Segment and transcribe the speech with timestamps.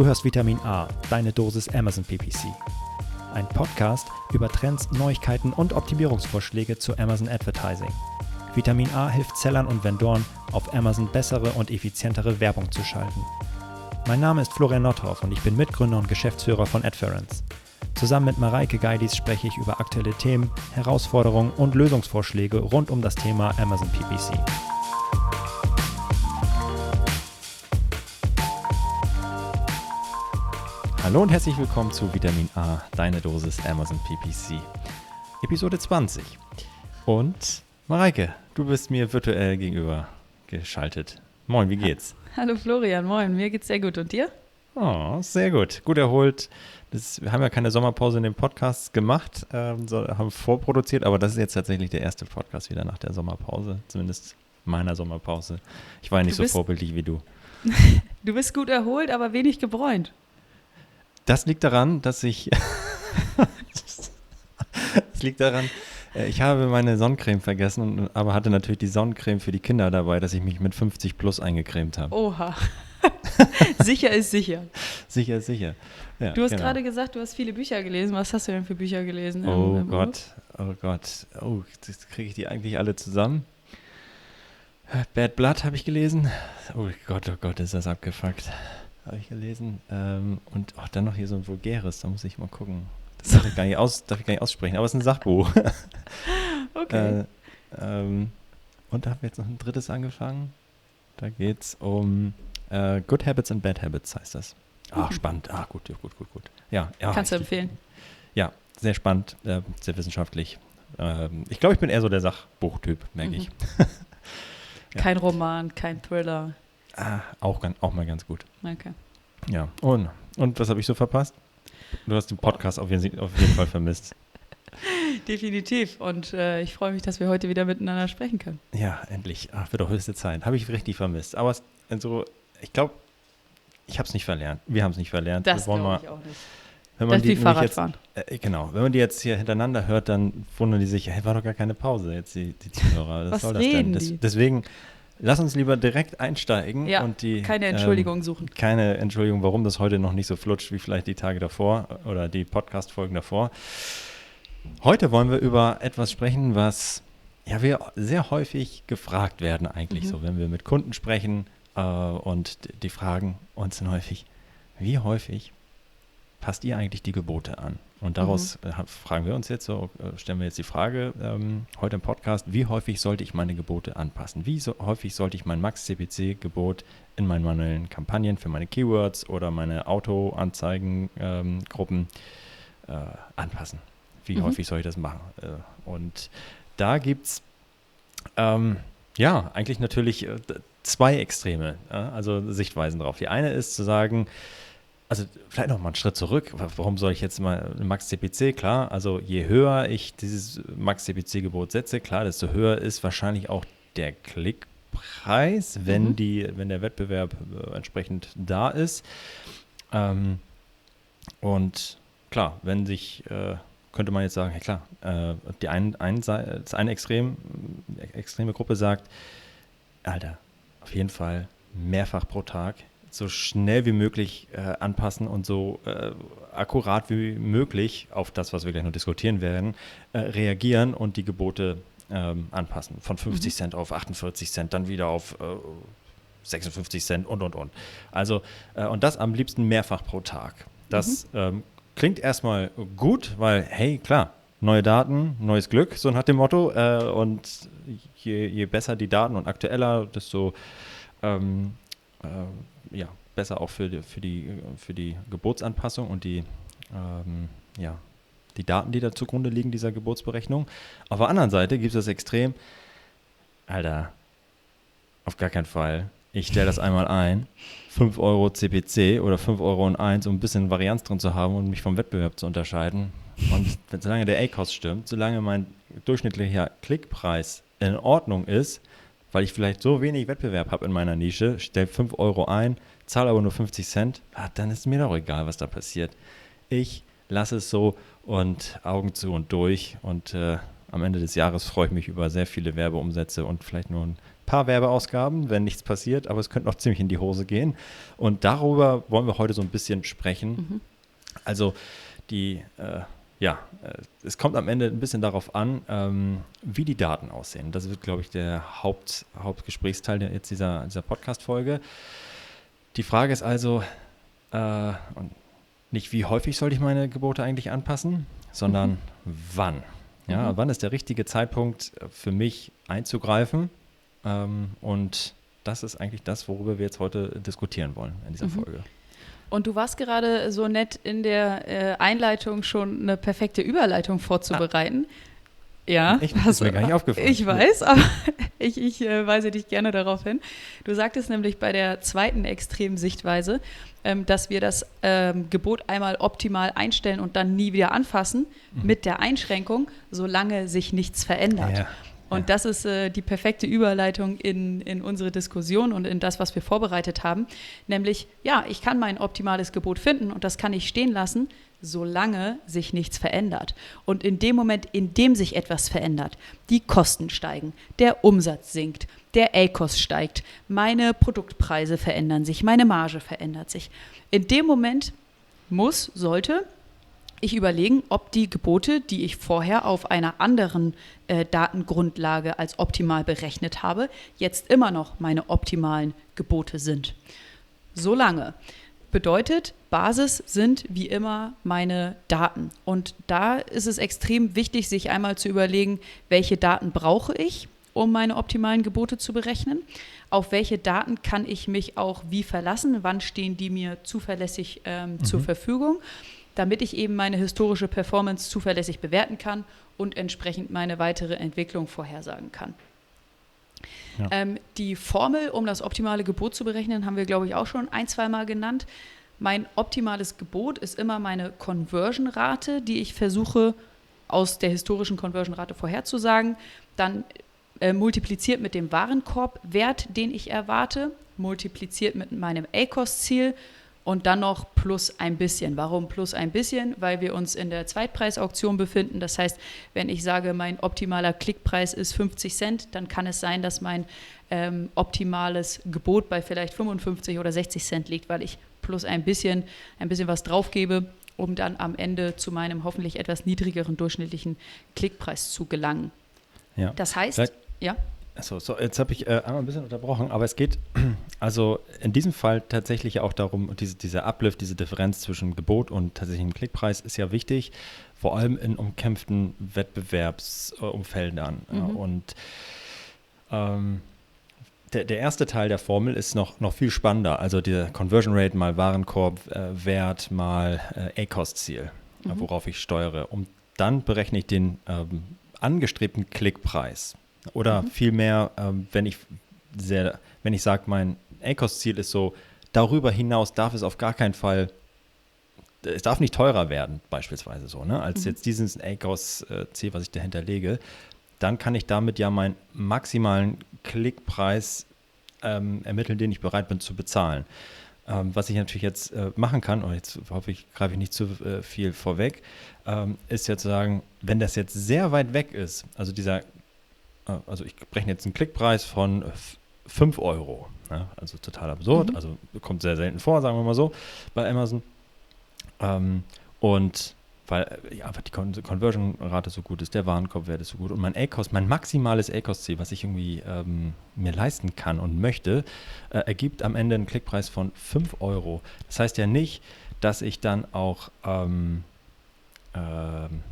[0.00, 2.46] Du hörst Vitamin A, deine Dosis Amazon PPC.
[3.34, 7.92] Ein Podcast über Trends, Neuigkeiten und Optimierungsvorschläge zu Amazon Advertising.
[8.54, 13.20] Vitamin A hilft Sellern und Vendoren, auf Amazon bessere und effizientere Werbung zu schalten.
[14.08, 17.44] Mein Name ist Florian Nothoff und ich bin Mitgründer und Geschäftsführer von Adference.
[17.94, 23.16] Zusammen mit Mareike Geidis spreche ich über aktuelle Themen, Herausforderungen und Lösungsvorschläge rund um das
[23.16, 24.32] Thema Amazon PPC.
[31.02, 34.60] Hallo und herzlich willkommen zu Vitamin A, deine Dosis Amazon PPC.
[35.42, 36.22] Episode 20.
[37.06, 40.08] Und Mareike, du bist mir virtuell gegenüber
[40.46, 41.22] geschaltet.
[41.46, 42.14] Moin, wie geht's?
[42.36, 43.96] Hallo Florian, moin, mir geht's sehr gut.
[43.96, 44.30] Und dir?
[44.74, 45.82] Oh, sehr gut.
[45.86, 46.50] Gut erholt.
[46.90, 51.18] Das, wir haben ja keine Sommerpause in den Podcasts gemacht, ähm, so, haben vorproduziert, aber
[51.18, 55.60] das ist jetzt tatsächlich der erste Podcast wieder nach der Sommerpause, zumindest meiner Sommerpause.
[56.02, 57.22] Ich war ja nicht so vorbildlich wie du.
[58.22, 60.12] du bist gut erholt, aber wenig gebräunt.
[61.26, 62.50] Das liegt daran, dass ich.
[63.36, 65.68] das liegt daran,
[66.14, 70.20] äh, ich habe meine Sonnencreme vergessen, aber hatte natürlich die Sonnencreme für die Kinder dabei,
[70.20, 72.14] dass ich mich mit 50 plus eingecremt habe.
[72.14, 72.54] Oha.
[73.78, 74.64] sicher ist sicher.
[75.08, 75.74] Sicher ist sicher.
[76.18, 76.62] Ja, du hast genau.
[76.62, 78.14] gerade gesagt, du hast viele Bücher gelesen.
[78.14, 79.48] Was hast du denn für Bücher gelesen?
[79.48, 80.20] Oh im, im Gott,
[80.58, 81.26] oh Gott.
[81.40, 81.62] Oh,
[82.12, 83.44] kriege ich die eigentlich alle zusammen?
[85.14, 86.30] Bad Blood habe ich gelesen.
[86.76, 88.50] Oh Gott, oh Gott, ist das abgefuckt
[89.06, 89.80] habe ich gelesen.
[89.90, 92.86] Ähm, und oh, dann noch hier so ein vulgäres, da muss ich mal gucken.
[93.18, 95.02] Das darf ich gar nicht, aus, darf ich gar nicht aussprechen, aber es ist ein
[95.02, 95.50] Sachbuch.
[96.74, 97.20] okay.
[97.20, 97.24] Äh,
[97.80, 98.32] ähm,
[98.90, 100.52] und da haben wir jetzt noch ein drittes angefangen.
[101.16, 102.32] Da geht es um
[102.70, 104.54] äh, Good Habits and Bad Habits, heißt das.
[104.90, 105.12] Ah, mhm.
[105.12, 105.50] spannend.
[105.50, 106.50] Ah, gut, gut, gut, gut.
[106.70, 107.12] Ja, ja.
[107.12, 107.70] Kannst du empfehlen?
[108.34, 110.58] Ja, sehr spannend, äh, sehr wissenschaftlich.
[110.98, 113.36] Ähm, ich glaube, ich bin eher so der Sachbuchtyp, merke mhm.
[113.36, 113.50] ich.
[113.78, 115.00] ja.
[115.00, 116.54] Kein Roman, kein Thriller.
[116.96, 118.44] Ah, auch, auch mal ganz gut.
[118.62, 118.92] Okay.
[119.48, 121.34] Ja, und, und was habe ich so verpasst?
[122.06, 124.14] Du hast den Podcast auf jeden, auf jeden Fall vermisst.
[125.28, 126.00] Definitiv.
[126.00, 128.60] Und äh, ich freue mich, dass wir heute wieder miteinander sprechen können.
[128.72, 129.48] Ja, endlich.
[129.52, 130.44] Ach, wird doch höchste Zeit.
[130.46, 131.36] Habe ich richtig vermisst.
[131.36, 132.24] Aber es, also,
[132.60, 132.94] ich glaube,
[133.86, 134.60] ich habe es nicht verlernt.
[134.66, 135.46] Wir haben es nicht verlernt.
[135.46, 136.36] Das glaube ich auch nicht.
[136.98, 137.94] Wenn man das die, Fahrradfahren.
[138.14, 141.24] Jetzt, äh, genau, wenn man die jetzt hier hintereinander hört, dann wundern die sich, hey,
[141.24, 143.30] war doch gar keine Pause jetzt, die, die Zuhörer.
[143.30, 143.94] Was soll das denn?
[143.94, 144.64] Das, deswegen
[145.22, 148.50] Lass uns lieber direkt einsteigen ja, und die keine Entschuldigung ähm, suchen.
[148.50, 152.28] Keine Entschuldigung, warum das heute noch nicht so flutscht wie vielleicht die Tage davor oder
[152.28, 153.50] die Podcast-Folgen davor.
[154.82, 157.02] Heute wollen wir über etwas sprechen, was
[157.44, 160.08] ja wir sehr häufig gefragt werden eigentlich mhm.
[160.08, 164.24] so, wenn wir mit Kunden sprechen äh, und die fragen uns dann häufig,
[164.78, 165.52] wie häufig
[166.40, 167.78] passt ihr eigentlich die Gebote an?
[168.00, 168.86] Und daraus mhm.
[168.86, 172.46] Fragen wir uns jetzt so, äh, stellen wir jetzt die Frage ähm, heute im Podcast,
[172.50, 174.46] wie häufig sollte ich meine Gebote anpassen?
[174.46, 179.50] Wie so häufig sollte ich mein Max-CPC-Gebot in meinen manuellen Kampagnen für meine Keywords oder
[179.50, 182.08] meine Auto-Anzeigengruppen
[182.88, 182.94] ähm, äh,
[183.36, 183.80] anpassen?
[184.24, 184.44] Wie mhm.
[184.44, 185.20] häufig soll ich das machen?
[185.42, 185.48] Äh,
[185.84, 186.30] und
[186.78, 187.42] da gibt es
[188.38, 188.78] ähm,
[189.18, 190.36] ja eigentlich natürlich äh,
[190.82, 193.18] zwei Extreme, also Sichtweisen drauf.
[193.18, 194.26] Die eine ist zu sagen,
[195.10, 196.54] also vielleicht noch mal einen Schritt zurück.
[196.76, 198.56] Warum soll ich jetzt mal Max CPC?
[198.56, 203.64] Klar, also je höher ich dieses Max CPC-Gebot setze, klar, desto höher ist wahrscheinlich auch
[203.96, 206.16] der Klickpreis, wenn, mhm.
[206.16, 209.04] die, wenn der Wettbewerb äh, entsprechend da ist.
[209.92, 210.38] Ähm,
[211.40, 211.98] und
[212.30, 213.56] klar, wenn sich, äh,
[213.90, 217.36] könnte man jetzt sagen, ja klar, äh, die ein, ein, das eine Extrem,
[218.12, 219.10] extreme Gruppe sagt,
[220.04, 220.38] Alter,
[220.82, 222.76] auf jeden Fall mehrfach pro Tag
[223.10, 226.12] so schnell wie möglich äh, anpassen und so äh,
[226.54, 229.74] akkurat wie möglich auf das, was wir gleich noch diskutieren werden,
[230.12, 231.78] äh, reagieren und die Gebote
[232.10, 232.96] ähm, anpassen.
[233.00, 233.56] Von 50 mhm.
[233.56, 235.36] Cent auf 48 Cent, dann wieder auf
[236.42, 237.72] 56 äh, Cent und, und, und.
[238.12, 238.42] Also,
[238.74, 240.66] äh, und das am liebsten mehrfach pro Tag.
[240.88, 241.38] Das mhm.
[241.38, 241.62] ähm,
[241.96, 246.72] klingt erstmal gut, weil, hey, klar, neue Daten, neues Glück, so nach dem Motto.
[246.72, 247.68] Äh, und
[248.16, 250.52] je, je, besser die Daten und aktueller, desto
[251.22, 251.74] ähm,
[252.90, 256.44] ja, besser auch für die, für die, für die Geburtsanpassung und die,
[256.94, 257.48] ähm,
[257.78, 257.98] ja,
[258.56, 260.66] die Daten, die da zugrunde liegen, dieser Geburtsberechnung.
[261.08, 262.54] Auf der anderen Seite gibt es das Extrem,
[263.66, 264.12] Alter,
[265.24, 266.10] auf gar keinen Fall.
[266.32, 267.46] Ich stelle das einmal ein,
[267.90, 271.56] 5 Euro CPC oder 5 Euro und 1, um ein bisschen Varianz drin zu haben
[271.56, 273.12] und mich vom Wettbewerb zu unterscheiden.
[273.52, 275.66] Und solange der A-Cost stimmt, solange mein
[276.04, 278.80] durchschnittlicher Klickpreis in Ordnung ist,
[279.32, 283.30] weil ich vielleicht so wenig Wettbewerb habe in meiner Nische, stelle 5 Euro ein, zahle
[283.30, 286.16] aber nur 50 Cent, ah, dann ist mir doch egal, was da passiert.
[286.68, 290.58] Ich lasse es so und Augen zu und durch und äh,
[290.92, 294.16] am Ende des Jahres freue ich mich über sehr viele Werbeumsätze und vielleicht nur ein
[294.46, 297.76] paar Werbeausgaben, wenn nichts passiert, aber es könnte noch ziemlich in die Hose gehen.
[298.16, 300.50] Und darüber wollen wir heute so ein bisschen sprechen.
[300.50, 300.80] Mhm.
[301.44, 301.74] Also
[302.30, 303.02] die, äh,
[303.40, 307.72] ja, äh, es kommt am Ende ein bisschen darauf an, ähm, wie die Daten aussehen.
[307.72, 311.80] Das wird, glaube ich, der Haupt, Hauptgesprächsteil der, jetzt dieser, dieser Podcast-Folge.
[312.96, 313.82] Die Frage ist also,
[314.52, 314.92] äh,
[315.90, 318.90] nicht wie häufig sollte ich meine Gebote eigentlich anpassen, sondern
[319.24, 319.36] mhm.
[319.54, 319.82] wann.
[320.26, 320.56] Ja, mhm.
[320.58, 323.70] wann ist der richtige Zeitpunkt äh, für mich einzugreifen?
[324.22, 325.34] Ähm, und
[325.64, 328.50] das ist eigentlich das, worüber wir jetzt heute diskutieren wollen in dieser mhm.
[328.50, 328.84] Folge.
[329.50, 335.06] Und du warst gerade so nett in der äh, Einleitung schon eine perfekte Überleitung vorzubereiten.
[335.08, 335.12] Ah.
[335.86, 336.36] Ja, Echt?
[336.36, 337.26] Das ist mir gar nicht aufgefallen.
[337.26, 338.02] Ich weiß, aber
[338.60, 340.40] ich, ich äh, weise dich gerne darauf hin.
[340.84, 343.60] Du sagtest nämlich bei der zweiten extremen Sichtweise,
[344.04, 348.86] ähm, dass wir das ähm, Gebot einmal optimal einstellen und dann nie wieder anfassen, mhm.
[348.86, 351.78] mit der Einschränkung, solange sich nichts verändert.
[351.78, 351.88] Ja.
[352.30, 352.46] Und ja.
[352.46, 356.62] das ist äh, die perfekte Überleitung in, in unsere Diskussion und in das, was wir
[356.62, 357.46] vorbereitet haben.
[357.88, 361.48] Nämlich, ja, ich kann mein optimales Gebot finden und das kann ich stehen lassen,
[361.82, 363.74] solange sich nichts verändert.
[364.04, 366.38] Und in dem Moment, in dem sich etwas verändert,
[366.68, 373.20] die Kosten steigen, der Umsatz sinkt, der ACOS steigt, meine Produktpreise verändern sich, meine Marge
[373.20, 373.90] verändert sich.
[374.30, 375.12] In dem Moment
[375.68, 376.64] muss, sollte
[377.40, 380.94] ich überlegen, ob die Gebote, die ich vorher auf einer anderen
[381.26, 387.14] äh, Datengrundlage als optimal berechnet habe, jetzt immer noch meine optimalen Gebote sind.
[387.94, 388.54] Solange.
[389.10, 392.70] Bedeutet, Basis sind wie immer meine Daten.
[392.84, 395.98] Und da ist es extrem wichtig, sich einmal zu überlegen,
[396.28, 399.80] welche Daten brauche ich, um meine optimalen Gebote zu berechnen.
[400.28, 402.98] Auf welche Daten kann ich mich auch wie verlassen?
[403.02, 405.24] Wann stehen die mir zuverlässig ähm, mhm.
[405.24, 405.98] zur Verfügung?
[406.60, 409.64] Damit ich eben meine historische Performance zuverlässig bewerten kann
[409.96, 412.74] und entsprechend meine weitere Entwicklung vorhersagen kann.
[414.18, 414.28] Ja.
[414.30, 417.88] Ähm, die Formel, um das optimale Gebot zu berechnen, haben wir, glaube ich, auch schon
[417.88, 418.86] ein, zwei Mal genannt.
[419.38, 423.72] Mein optimales Gebot ist immer meine Conversion-Rate, die ich versuche
[424.28, 426.56] aus der historischen Conversion-Rate vorherzusagen.
[426.96, 427.24] Dann
[427.80, 433.54] äh, multipliziert mit dem Warenkorbwert, den ich erwarte, multipliziert mit meinem ACOS-Ziel
[434.04, 435.76] und dann noch plus ein bisschen.
[435.76, 436.94] Warum plus ein bisschen?
[436.98, 439.20] Weil wir uns in der Zweitpreisauktion befinden.
[439.20, 439.58] Das heißt,
[439.94, 444.06] wenn ich sage, mein optimaler Klickpreis ist 50 Cent, dann kann es sein, dass mein
[444.50, 449.64] ähm, optimales Gebot bei vielleicht 55 oder 60 Cent liegt, weil ich plus ein bisschen,
[449.98, 451.06] ein bisschen was draufgebe,
[451.36, 454.56] um dann am Ende zu meinem hoffentlich etwas niedrigeren durchschnittlichen
[454.96, 456.10] Klickpreis zu gelangen.
[456.76, 456.92] Ja.
[456.96, 457.96] Das heißt, ja.
[458.40, 460.78] Achso, so, jetzt habe ich äh, einmal ein bisschen unterbrochen, aber es geht
[461.40, 466.14] also in diesem Fall tatsächlich auch darum, diese, dieser Uplift, diese Differenz zwischen Gebot und
[466.14, 467.70] tatsächlichem Klickpreis ist ja wichtig,
[468.18, 471.66] vor allem in umkämpften Wettbewerbsumfeldern.
[471.70, 471.96] Mhm.
[471.96, 472.34] Und
[473.52, 474.00] ähm,
[474.94, 478.56] der, der, erste Teil der Formel ist noch, noch viel spannender, also der Conversion Rate
[478.56, 481.90] mal Warenkorbwert äh, mal äh, A-Cost-Ziel,
[482.24, 482.40] mhm.
[482.40, 483.30] worauf ich steuere.
[483.30, 485.24] Und dann berechne ich den ähm,
[485.60, 487.18] angestrebten Klickpreis.
[487.52, 487.86] Oder mhm.
[487.88, 489.18] vielmehr, ähm, wenn ich
[489.76, 492.34] sehr, wenn ich sage, mein ACOS-Ziel ist so,
[492.72, 494.70] darüber hinaus darf es auf gar keinen Fall,
[495.82, 498.30] es darf nicht teurer werden, beispielsweise so, ne, als mhm.
[498.30, 500.78] jetzt dieses ACOS-Ziel, was ich dahinter lege,
[501.38, 504.86] dann kann ich damit ja meinen maximalen Klickpreis
[505.42, 507.46] ähm, ermitteln, den ich bereit bin zu bezahlen.
[508.06, 511.12] Ähm, was ich natürlich jetzt äh, machen kann, und jetzt hoffe ich, greife ich nicht
[511.12, 512.42] zu äh, viel vorweg,
[512.86, 516.42] ähm, ist jetzt zu sagen, wenn das jetzt sehr weit weg ist, also dieser
[517.46, 519.24] also ich berechne jetzt einen Klickpreis von
[519.86, 520.68] 5 Euro.
[520.90, 522.16] Ja, also total absurd, mhm.
[522.16, 523.92] also kommt sehr selten vor, sagen wir mal so,
[524.34, 524.82] bei Amazon.
[525.78, 526.24] Ähm,
[526.58, 527.14] und
[527.50, 530.90] weil äh, ja, einfach die Con Conversion-Rate so gut ist, der Warenkorbwert ist so gut
[530.90, 535.64] und mein A-Cost, mein maximales A-Cost-Ziel, was ich irgendwie ähm, mir leisten kann und möchte,
[536.10, 538.60] äh, ergibt am Ende einen Klickpreis von 5 Euro.
[538.86, 539.62] Das heißt ja nicht,
[540.00, 541.84] dass ich dann auch ähm,
[542.74, 543.42] ähm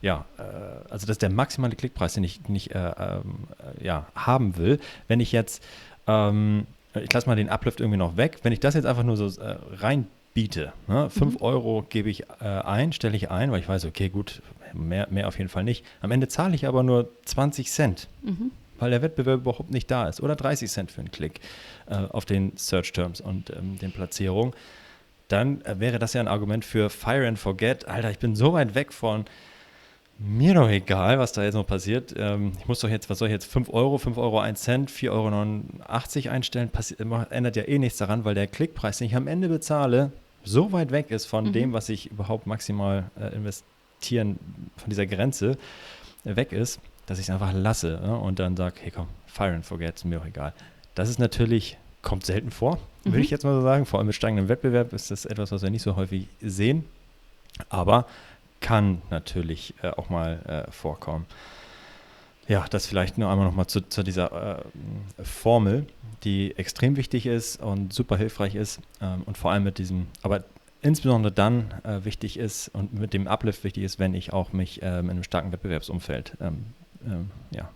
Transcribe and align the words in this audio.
ja, 0.00 0.24
äh, 0.38 0.42
also 0.90 1.06
das 1.06 1.10
ist 1.10 1.22
der 1.22 1.30
maximale 1.30 1.76
Klickpreis, 1.76 2.14
den 2.14 2.24
ich 2.24 2.48
nicht 2.48 2.74
äh, 2.74 2.78
ähm, 2.78 3.48
äh, 3.78 3.84
ja, 3.84 4.06
haben 4.14 4.56
will. 4.56 4.78
Wenn 5.08 5.20
ich 5.20 5.32
jetzt, 5.32 5.62
ähm, 6.06 6.66
ich 6.94 7.12
lasse 7.12 7.28
mal 7.28 7.36
den 7.36 7.48
Uplift 7.48 7.80
irgendwie 7.80 7.98
noch 7.98 8.16
weg, 8.16 8.38
wenn 8.42 8.52
ich 8.52 8.60
das 8.60 8.74
jetzt 8.74 8.86
einfach 8.86 9.02
nur 9.02 9.16
so 9.16 9.26
äh, 9.40 9.56
reinbiete, 9.72 10.72
ne, 10.86 11.10
5 11.10 11.34
mhm. 11.34 11.42
Euro 11.42 11.84
gebe 11.88 12.10
ich 12.10 12.24
äh, 12.40 12.44
ein, 12.44 12.92
stelle 12.92 13.16
ich 13.16 13.30
ein, 13.30 13.50
weil 13.50 13.60
ich 13.60 13.68
weiß, 13.68 13.84
okay, 13.84 14.08
gut, 14.08 14.42
mehr, 14.72 15.08
mehr 15.10 15.28
auf 15.28 15.38
jeden 15.38 15.50
Fall 15.50 15.64
nicht. 15.64 15.84
Am 16.00 16.10
Ende 16.10 16.28
zahle 16.28 16.54
ich 16.54 16.66
aber 16.66 16.82
nur 16.82 17.08
20 17.24 17.70
Cent. 17.70 18.08
Mhm 18.22 18.52
weil 18.78 18.90
der 18.90 19.02
Wettbewerb 19.02 19.40
überhaupt 19.40 19.70
nicht 19.70 19.90
da 19.90 20.08
ist. 20.08 20.20
Oder 20.20 20.36
30 20.36 20.70
Cent 20.70 20.90
für 20.92 21.00
einen 21.00 21.10
Klick 21.10 21.40
äh, 21.86 21.96
auf 21.96 22.24
den 22.24 22.56
Search 22.56 22.92
Terms 22.92 23.20
und 23.20 23.50
ähm, 23.50 23.78
den 23.78 23.92
Platzierungen. 23.92 24.54
Dann 25.28 25.62
äh, 25.62 25.78
wäre 25.78 25.98
das 25.98 26.14
ja 26.14 26.20
ein 26.20 26.28
Argument 26.28 26.64
für 26.64 26.90
Fire 26.90 27.26
and 27.26 27.38
Forget. 27.38 27.86
Alter, 27.86 28.10
ich 28.10 28.18
bin 28.18 28.34
so 28.34 28.52
weit 28.52 28.74
weg 28.74 28.92
von 28.92 29.24
mir 30.18 30.54
doch 30.54 30.68
egal, 30.68 31.18
was 31.18 31.32
da 31.32 31.44
jetzt 31.44 31.54
noch 31.54 31.66
passiert. 31.66 32.14
Ähm, 32.16 32.52
ich 32.58 32.66
muss 32.66 32.80
doch 32.80 32.88
jetzt, 32.88 33.08
was 33.08 33.18
soll 33.18 33.28
ich 33.28 33.32
jetzt, 33.32 33.50
5 33.50 33.70
Euro, 33.70 33.98
5 33.98 34.16
Euro 34.18 34.40
1 34.40 34.60
Cent, 34.60 34.90
4,89 34.90 35.10
Euro 35.12 36.34
einstellen, 36.34 36.68
passiert, 36.70 37.00
ändert 37.00 37.56
ja 37.56 37.62
eh 37.62 37.78
nichts 37.78 37.98
daran, 37.98 38.24
weil 38.24 38.34
der 38.34 38.48
Klickpreis, 38.48 38.98
den 38.98 39.06
ich 39.06 39.16
am 39.16 39.28
Ende 39.28 39.48
bezahle, 39.48 40.12
so 40.44 40.72
weit 40.72 40.90
weg 40.90 41.10
ist 41.10 41.26
von 41.26 41.44
mhm. 41.44 41.52
dem, 41.52 41.72
was 41.72 41.88
ich 41.88 42.10
überhaupt 42.10 42.46
maximal 42.46 43.10
äh, 43.20 43.34
investieren, 43.34 44.38
von 44.76 44.90
dieser 44.90 45.06
Grenze, 45.06 45.56
weg 46.24 46.52
ist, 46.52 46.80
dass 47.06 47.18
ich 47.18 47.26
es 47.26 47.30
einfach 47.30 47.52
lasse 47.52 48.00
ne? 48.02 48.16
und 48.16 48.38
dann 48.38 48.56
sage, 48.56 48.76
hey 48.82 48.90
komm, 48.90 49.08
fire 49.26 49.54
and 49.54 49.64
forget, 49.64 49.96
ist 49.96 50.04
mir 50.04 50.20
auch 50.20 50.26
egal. 50.26 50.52
Das 50.94 51.08
ist 51.08 51.18
natürlich, 51.18 51.78
kommt 52.02 52.26
selten 52.26 52.50
vor, 52.50 52.78
mhm. 53.04 53.12
würde 53.12 53.20
ich 53.20 53.30
jetzt 53.30 53.44
mal 53.44 53.54
so 53.54 53.62
sagen. 53.62 53.86
Vor 53.86 53.98
allem 53.98 54.06
mit 54.06 54.16
steigendem 54.16 54.48
Wettbewerb 54.48 54.92
ist 54.92 55.10
das 55.10 55.24
etwas, 55.24 55.52
was 55.52 55.62
wir 55.62 55.70
nicht 55.70 55.82
so 55.82 55.96
häufig 55.96 56.26
sehen. 56.40 56.84
Aber 57.68 58.06
kann 58.60 59.02
natürlich 59.10 59.74
äh, 59.82 59.88
auch 59.90 60.10
mal 60.10 60.66
äh, 60.68 60.70
vorkommen. 60.70 61.26
Ja, 62.48 62.64
das 62.70 62.86
vielleicht 62.86 63.18
nur 63.18 63.30
einmal 63.30 63.46
nochmal 63.46 63.66
zu, 63.66 63.82
zu 63.82 64.02
dieser 64.02 64.60
äh, 64.60 65.24
Formel, 65.24 65.86
die 66.24 66.56
extrem 66.56 66.96
wichtig 66.96 67.26
ist 67.26 67.60
und 67.60 67.92
super 67.92 68.16
hilfreich 68.16 68.54
ist 68.54 68.80
ähm, 69.02 69.22
und 69.24 69.36
vor 69.36 69.52
allem 69.52 69.64
mit 69.64 69.78
diesem, 69.78 70.06
aber 70.22 70.44
insbesondere 70.80 71.30
dann 71.30 71.74
äh, 71.84 72.04
wichtig 72.04 72.38
ist 72.38 72.68
und 72.68 72.94
mit 72.94 73.12
dem 73.12 73.26
Uplift 73.26 73.64
wichtig 73.64 73.84
ist, 73.84 73.98
wenn 73.98 74.14
ich 74.14 74.32
auch 74.32 74.52
mich 74.52 74.80
ähm, 74.82 75.06
in 75.06 75.10
einem 75.10 75.24
starken 75.24 75.52
Wettbewerbsumfeld 75.52 76.38
ähm, 76.40 76.66
ähm 77.06 77.30
ja, 77.50 77.68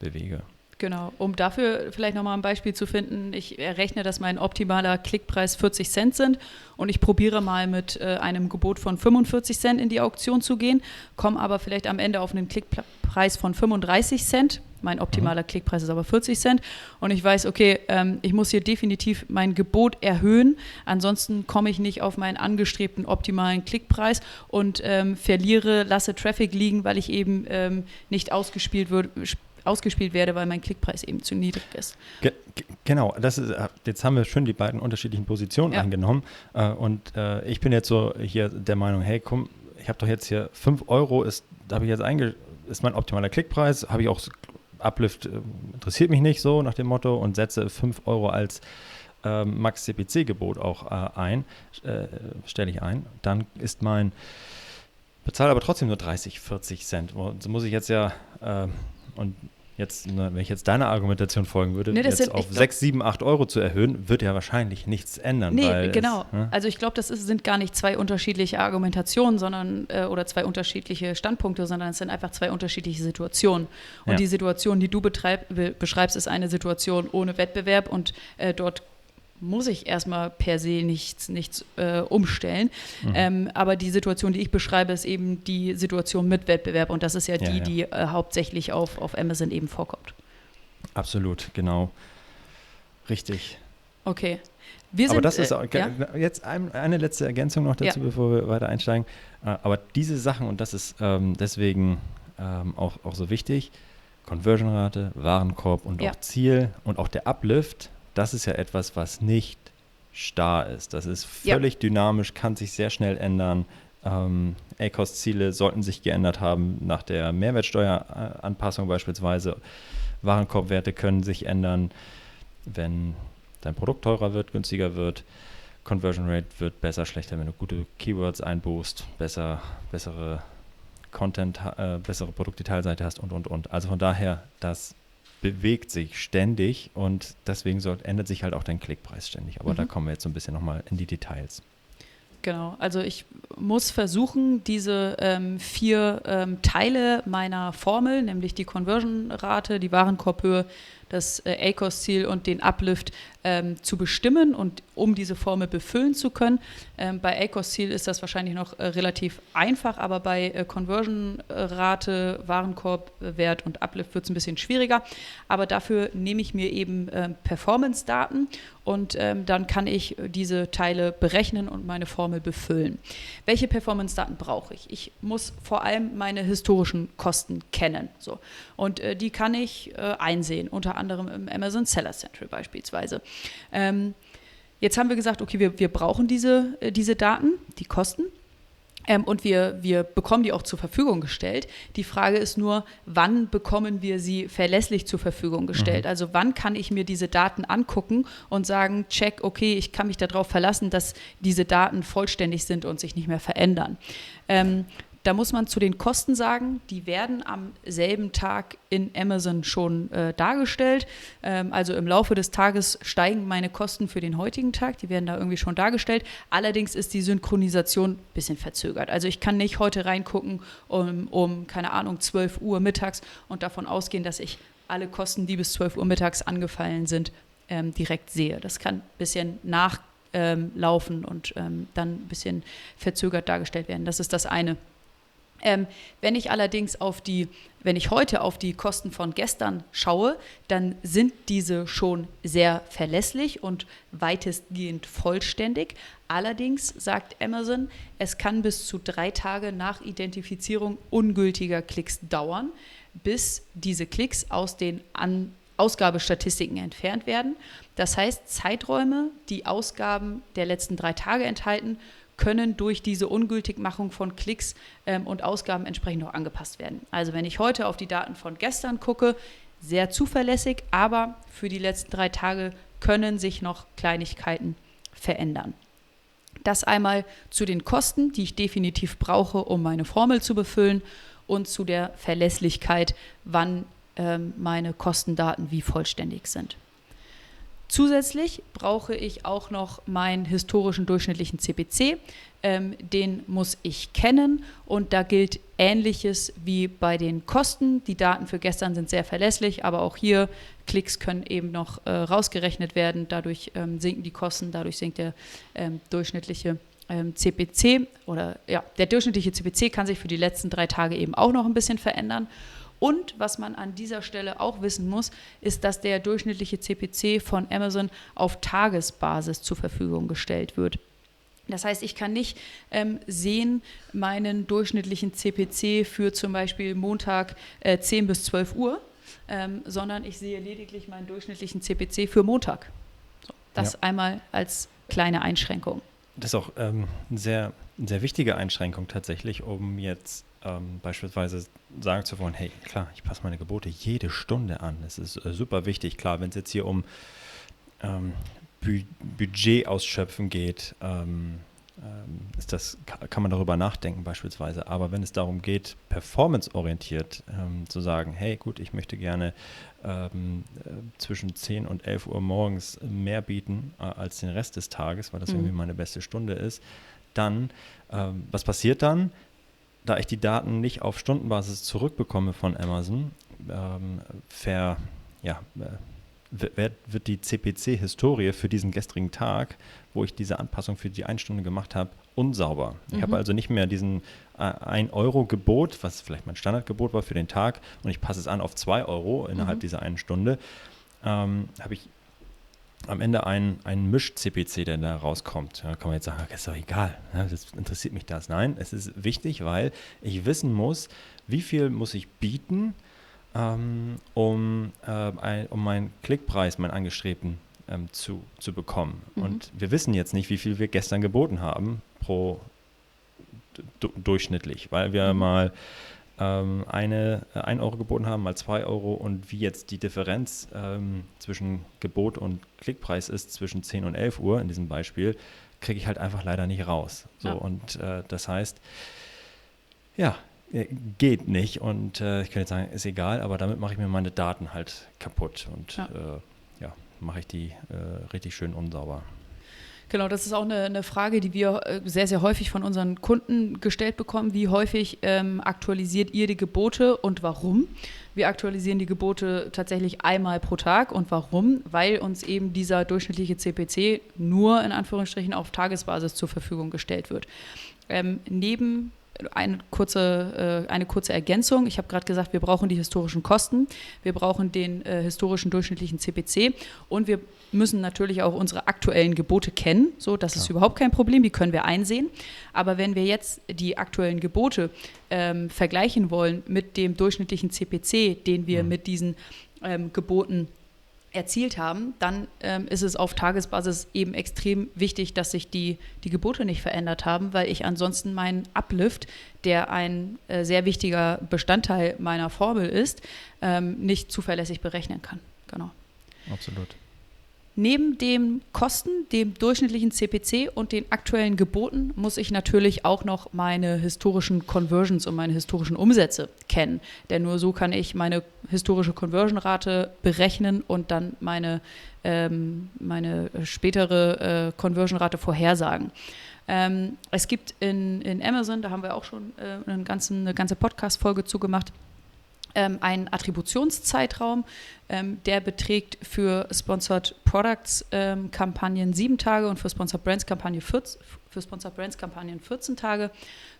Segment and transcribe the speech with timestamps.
[0.00, 0.42] bewege.
[0.78, 5.56] Genau, um dafür vielleicht nochmal ein Beispiel zu finden, ich errechne, dass mein optimaler Klickpreis
[5.56, 6.38] 40 Cent sind
[6.76, 10.58] und ich probiere mal mit äh, einem Gebot von 45 Cent in die Auktion zu
[10.58, 10.82] gehen,
[11.16, 14.60] komme aber vielleicht am Ende auf einen Klickpreis von 35 Cent.
[14.82, 15.46] Mein optimaler mhm.
[15.46, 16.60] Klickpreis ist aber 40 Cent
[17.00, 21.78] und ich weiß, okay, ähm, ich muss hier definitiv mein Gebot erhöhen, ansonsten komme ich
[21.78, 27.46] nicht auf meinen angestrebten optimalen Klickpreis und ähm, verliere, lasse Traffic liegen, weil ich eben
[27.48, 29.08] ähm, nicht ausgespielt wird,
[29.66, 31.96] ausgespielt werde, weil mein Klickpreis eben zu niedrig ist.
[32.20, 32.32] Ge
[32.84, 35.80] genau, das ist, äh, jetzt haben wir schön die beiden unterschiedlichen Positionen ja.
[35.80, 36.22] eingenommen.
[36.54, 40.08] Äh, und äh, ich bin jetzt so hier der Meinung, hey, komm, ich habe doch
[40.08, 42.34] jetzt hier 5 Euro, ist, habe ich jetzt einge
[42.68, 44.20] ist mein optimaler Klickpreis, habe ich auch
[44.78, 45.30] Uplift, äh,
[45.72, 48.60] interessiert mich nicht so nach dem Motto und setze 5 Euro als
[49.24, 51.44] ähm, Max CPC-Gebot auch äh, ein,
[51.84, 52.06] äh,
[52.46, 53.06] stelle ich ein.
[53.22, 54.12] Dann ist mein
[55.26, 57.14] bezahle aber trotzdem nur 30, 40 Cent.
[57.40, 58.68] So muss ich jetzt ja, äh,
[59.16, 59.34] und
[59.76, 63.46] jetzt, wenn ich jetzt deiner Argumentation folgen würde, nee, jetzt auf 6, 7, 8 Euro
[63.46, 65.54] zu erhöhen, wird ja wahrscheinlich nichts ändern.
[65.54, 66.22] Nee, genau.
[66.22, 66.48] Es, ne?
[66.50, 70.44] Also ich glaube, das ist, sind gar nicht zwei unterschiedliche Argumentationen, sondern äh, oder zwei
[70.44, 73.66] unterschiedliche Standpunkte, sondern es sind einfach zwei unterschiedliche Situationen.
[74.06, 74.16] Und ja.
[74.16, 75.46] die Situation, die du betreib,
[75.78, 78.82] beschreibst, ist eine Situation ohne Wettbewerb und äh, dort
[79.40, 82.70] muss ich erstmal per se nichts, nichts äh, umstellen.
[83.02, 83.12] Mhm.
[83.14, 87.14] Ähm, aber die Situation, die ich beschreibe, ist eben die Situation mit Wettbewerb und das
[87.14, 90.14] ist ja die, ja, die äh, hauptsächlich auf, auf Amazon eben vorkommt.
[90.94, 91.90] Absolut, genau.
[93.08, 93.58] Richtig.
[94.04, 94.40] Okay.
[94.92, 95.90] Wir aber das ist auch, äh, ja?
[96.16, 99.06] jetzt ein, eine letzte Ergänzung noch dazu, bevor wir weiter einsteigen.
[99.44, 101.98] Äh, aber diese Sachen, und das ist ähm, deswegen
[102.38, 103.72] ähm, auch, auch so wichtig,
[104.26, 109.58] Conversion-Rate, Warenkorb und auch Ziel und auch der Uplift, das ist ja etwas, was nicht
[110.12, 110.94] starr ist.
[110.94, 111.80] Das ist völlig ja.
[111.80, 113.66] dynamisch, kann sich sehr schnell ändern.
[114.04, 119.56] Ähm, ACOS-Ziele sollten sich geändert haben nach der Mehrwertsteueranpassung beispielsweise.
[120.22, 121.90] Warenkorbwerte können sich ändern,
[122.64, 123.14] wenn
[123.60, 125.22] dein Produkt teurer wird, günstiger wird.
[125.84, 129.60] Conversion Rate wird besser, schlechter, wenn du gute Keywords einbuchst, besser,
[129.92, 130.42] bessere
[131.12, 133.70] Content, äh, bessere Produktdetailseite hast und, und, und.
[133.70, 134.94] Also von daher, das
[135.46, 139.60] bewegt sich ständig und deswegen soll, ändert sich halt auch dein Klickpreis ständig.
[139.60, 139.76] Aber mhm.
[139.76, 141.62] da kommen wir jetzt so ein bisschen nochmal in die Details.
[142.42, 143.24] Genau, also ich
[143.56, 150.64] muss versuchen, diese ähm, vier ähm, Teile meiner Formel, nämlich die Conversion-Rate, die Warenkorbhöhe,
[151.08, 153.12] das äh, ACOS-Ziel und den Uplift
[153.46, 156.58] ähm, zu bestimmen und um diese Formel befüllen zu können.
[156.98, 163.64] Ähm, bei ACOS-Ziel ist das wahrscheinlich noch äh, relativ einfach, aber bei äh, Conversion-Rate, Warenkorbwert
[163.64, 165.04] und Uplift wird es ein bisschen schwieriger.
[165.46, 168.48] Aber dafür nehme ich mir eben äh, Performance-Daten
[168.82, 172.98] und ähm, dann kann ich diese Teile berechnen und meine Formel befüllen.
[173.44, 174.90] Welche Performance-Daten brauche ich?
[174.90, 178.08] Ich muss vor allem meine historischen Kosten kennen.
[178.18, 178.38] So.
[178.76, 183.20] Und äh, die kann ich äh, einsehen, unter anderem im Amazon Seller Central beispielsweise.
[183.72, 184.14] Ähm,
[184.80, 188.24] jetzt haben wir gesagt, okay, wir, wir brauchen diese, äh, diese Daten, die Kosten.
[189.06, 191.68] Ähm, und wir, wir bekommen die auch zur Verfügung gestellt.
[191.96, 196.04] Die Frage ist nur, wann bekommen wir sie verlässlich zur Verfügung gestellt?
[196.04, 196.10] Mhm.
[196.10, 200.16] Also wann kann ich mir diese Daten angucken und sagen, check, okay, ich kann mich
[200.16, 203.96] darauf verlassen, dass diese Daten vollständig sind und sich nicht mehr verändern.
[204.48, 204.84] Ähm,
[205.26, 210.08] da muss man zu den Kosten sagen, die werden am selben Tag in Amazon schon
[210.12, 211.08] äh, dargestellt.
[211.42, 215.26] Ähm, also im Laufe des Tages steigen meine Kosten für den heutigen Tag, die werden
[215.26, 216.24] da irgendwie schon dargestellt.
[216.48, 219.10] Allerdings ist die Synchronisation ein bisschen verzögert.
[219.10, 223.86] Also ich kann nicht heute reingucken um, um, keine Ahnung, 12 Uhr mittags und davon
[223.86, 227.32] ausgehen, dass ich alle Kosten, die bis 12 Uhr mittags angefallen sind,
[227.68, 228.60] ähm, direkt sehe.
[228.60, 232.62] Das kann ein bisschen nachlaufen ähm, und ähm, dann ein bisschen
[232.96, 234.04] verzögert dargestellt werden.
[234.04, 234.76] Das ist das eine.
[235.62, 235.86] Ähm,
[236.20, 237.48] wenn ich allerdings auf die,
[237.82, 240.36] wenn ich heute auf die Kosten von gestern schaue,
[240.68, 245.94] dann sind diese schon sehr verlässlich und weitestgehend vollständig.
[246.28, 252.70] Allerdings sagt Amazon, es kann bis zu drei Tage nach Identifizierung ungültiger Klicks dauern,
[253.14, 257.56] bis diese Klicks aus den An Ausgabestatistiken entfernt werden.
[257.96, 261.98] Das heißt, Zeiträume, die Ausgaben der letzten drei Tage enthalten,
[262.36, 264.74] können durch diese Ungültigmachung von Klicks
[265.06, 267.00] ähm, und Ausgaben entsprechend noch angepasst werden.
[267.10, 269.36] Also wenn ich heute auf die Daten von gestern gucke,
[269.80, 274.74] sehr zuverlässig, aber für die letzten drei Tage können sich noch Kleinigkeiten
[275.12, 275.74] verändern.
[276.64, 281.02] Das einmal zu den Kosten, die ich definitiv brauche, um meine Formel zu befüllen
[281.46, 283.14] und zu der Verlässlichkeit,
[283.44, 283.84] wann
[284.16, 286.76] ähm, meine Kostendaten wie vollständig sind.
[287.88, 292.18] Zusätzlich brauche ich auch noch meinen historischen durchschnittlichen CPC.
[292.62, 298.02] Ähm, den muss ich kennen und da gilt Ähnliches wie bei den Kosten.
[298.04, 300.48] Die Daten für gestern sind sehr verlässlich, aber auch hier
[300.86, 303.26] Klicks können eben noch äh, rausgerechnet werden.
[303.28, 305.34] Dadurch ähm, sinken die Kosten, dadurch sinkt der
[305.74, 306.78] ähm, durchschnittliche
[307.34, 311.34] CPC ähm, oder ja, der durchschnittliche CPC kann sich für die letzten drei Tage eben
[311.36, 312.48] auch noch ein bisschen verändern.
[312.98, 317.66] Und was man an dieser Stelle auch wissen muss, ist, dass der durchschnittliche CPC von
[317.70, 320.98] Amazon auf Tagesbasis zur Verfügung gestellt wird.
[321.68, 322.56] Das heißt, ich kann nicht
[322.90, 329.00] ähm, sehen, meinen durchschnittlichen CPC für zum Beispiel Montag äh, 10 bis 12 Uhr,
[329.48, 332.90] ähm, sondern ich sehe lediglich meinen durchschnittlichen CPC für Montag.
[333.46, 333.98] So, das ja.
[334.02, 336.02] einmal als kleine Einschränkung.
[336.36, 341.64] Das ist auch ähm, eine sehr, sehr wichtige Einschränkung tatsächlich, um jetzt ähm, beispielsweise
[342.00, 344.96] sagen zu wollen, hey, klar, ich passe meine Gebote jede Stunde an.
[345.02, 346.18] Das ist äh, super wichtig.
[346.18, 347.04] Klar, wenn es jetzt hier um
[348.02, 348.32] ähm,
[348.80, 349.00] Bu
[349.38, 351.60] Budget ausschöpfen geht, ähm,
[351.98, 352.98] ähm, ist das,
[353.30, 354.86] kann man darüber nachdenken beispielsweise.
[354.86, 359.54] Aber wenn es darum geht, performanceorientiert ähm, zu sagen, hey gut, ich möchte gerne
[360.04, 364.90] ähm, äh, zwischen 10 und 11 Uhr morgens mehr bieten äh, als den Rest des
[364.90, 365.56] Tages, weil das mhm.
[365.56, 366.82] irgendwie meine beste Stunde ist,
[367.32, 367.70] dann,
[368.10, 369.30] ähm, was passiert dann?
[370.06, 373.32] Da ich die Daten nicht auf Stundenbasis zurückbekomme von Amazon,
[373.68, 374.96] ähm, ver,
[375.42, 375.86] ja, äh,
[376.50, 379.76] wird, wird die CPC-Historie für diesen gestrigen Tag,
[380.14, 382.92] wo ich diese Anpassung für die eine Stunde gemacht habe, unsauber.
[383.08, 383.16] Mhm.
[383.16, 384.22] Ich habe also nicht mehr diesen
[384.58, 388.60] äh, 1-Euro-Gebot, was vielleicht mein Standardgebot war für den Tag, und ich passe es an
[388.60, 389.80] auf 2 Euro innerhalb mhm.
[389.80, 390.58] dieser einen Stunde.
[391.24, 392.08] Ähm, habe ich
[393.06, 395.82] am Ende ein, ein Misch-CPC, der da rauskommt.
[395.84, 398.48] Da kann man jetzt sagen, okay, ist doch egal, ne, das interessiert mich das.
[398.48, 399.92] Nein, es ist wichtig, weil
[400.22, 401.08] ich wissen muss,
[401.46, 402.94] wie viel muss ich bieten,
[403.54, 409.22] ähm, um, äh, ein, um meinen Klickpreis, meinen angestrebten, ähm, zu, zu bekommen.
[409.34, 409.42] Mhm.
[409.42, 412.60] Und wir wissen jetzt nicht, wie viel wir gestern geboten haben pro
[414.16, 415.38] durchschnittlich, weil wir mhm.
[415.38, 415.72] mal
[416.38, 420.68] ähm, eine, äh, 1 Euro geboten haben, mal 2 Euro und wie jetzt die Differenz
[420.74, 425.36] ähm, zwischen Gebot und Klickpreis ist, zwischen 10 und 11 Uhr in diesem Beispiel,
[425.80, 427.26] kriege ich halt einfach leider nicht raus.
[427.38, 427.54] So, ja.
[427.54, 428.80] Und äh, das heißt,
[430.16, 430.36] ja,
[430.72, 430.86] äh,
[431.18, 434.08] geht nicht und äh, ich könnte jetzt sagen, ist egal, aber damit mache ich mir
[434.08, 436.40] meine Daten halt kaputt und ja, äh,
[436.80, 439.22] ja mache ich die äh, richtig schön unsauber.
[440.08, 443.20] Genau, das ist auch eine, eine, Frage, die wir äh, sehr, sehr häufig von unseren
[443.20, 444.54] Kunden gestellt bekommen.
[444.54, 447.88] Wie häufig ähm, aktualisiert ihr die Gebote und warum?
[448.36, 451.10] Wir aktualisieren die Gebote tatsächlich einmal pro Tag.
[451.10, 451.80] Und warum?
[451.90, 457.48] Weil uns eben dieser durchschnittliche CPC nur in Anführungsstrichen auf Tagesbasis zur Verfügung gestellt wird.
[458.08, 459.10] Ähm, neben
[459.52, 461.86] eine kurze, äh, eine kurze Ergänzung.
[461.86, 463.86] Ich habe gerade gesagt, wir brauchen die historischen Kosten,
[464.22, 466.74] wir brauchen den äh, historischen durchschnittlichen CPC
[467.08, 467.40] und wir
[467.72, 470.12] müssen natürlich auch unsere aktuellen Gebote kennen.
[470.18, 470.64] So, das Klar.
[470.64, 472.28] ist überhaupt kein Problem, die können wir einsehen.
[472.72, 474.90] Aber wenn wir jetzt die aktuellen Gebote
[475.30, 478.88] ähm, vergleichen wollen mit dem durchschnittlichen CPC, den wir mhm.
[478.88, 479.36] mit diesen
[479.82, 480.68] ähm, Geboten
[481.36, 486.30] erzielt haben, dann ähm, ist es auf Tagesbasis eben extrem wichtig, dass sich die, die
[486.30, 489.26] Gebote nicht verändert haben, weil ich ansonsten meinen Uplift,
[489.64, 493.22] der ein äh, sehr wichtiger Bestandteil meiner Formel ist,
[493.62, 495.40] ähm, nicht zuverlässig berechnen kann.
[495.68, 495.90] Genau.
[496.50, 496.88] Absolut.
[497.78, 503.52] Neben den Kosten, dem durchschnittlichen CPC und den aktuellen Geboten muss ich natürlich auch noch
[503.52, 507.02] meine historischen Conversions und meine historischen Umsätze kennen.
[507.28, 511.82] Denn nur so kann ich meine historische Conversion-Rate berechnen und dann meine,
[512.24, 516.12] ähm, meine spätere äh, Conversion-Rate vorhersagen.
[516.68, 520.76] Ähm, es gibt in, in Amazon, da haben wir auch schon äh, ganzen, eine ganze
[520.76, 521.92] Podcast-Folge zugemacht,
[522.76, 524.64] ähm, einen Attributionszeitraum,
[525.08, 530.80] ähm, der beträgt für Sponsored Products ähm, Kampagnen sieben Tage und für Sponsored Brands Kampagne
[530.80, 533.30] 14, für Sponsored Brands Kampagnen 14 Tage.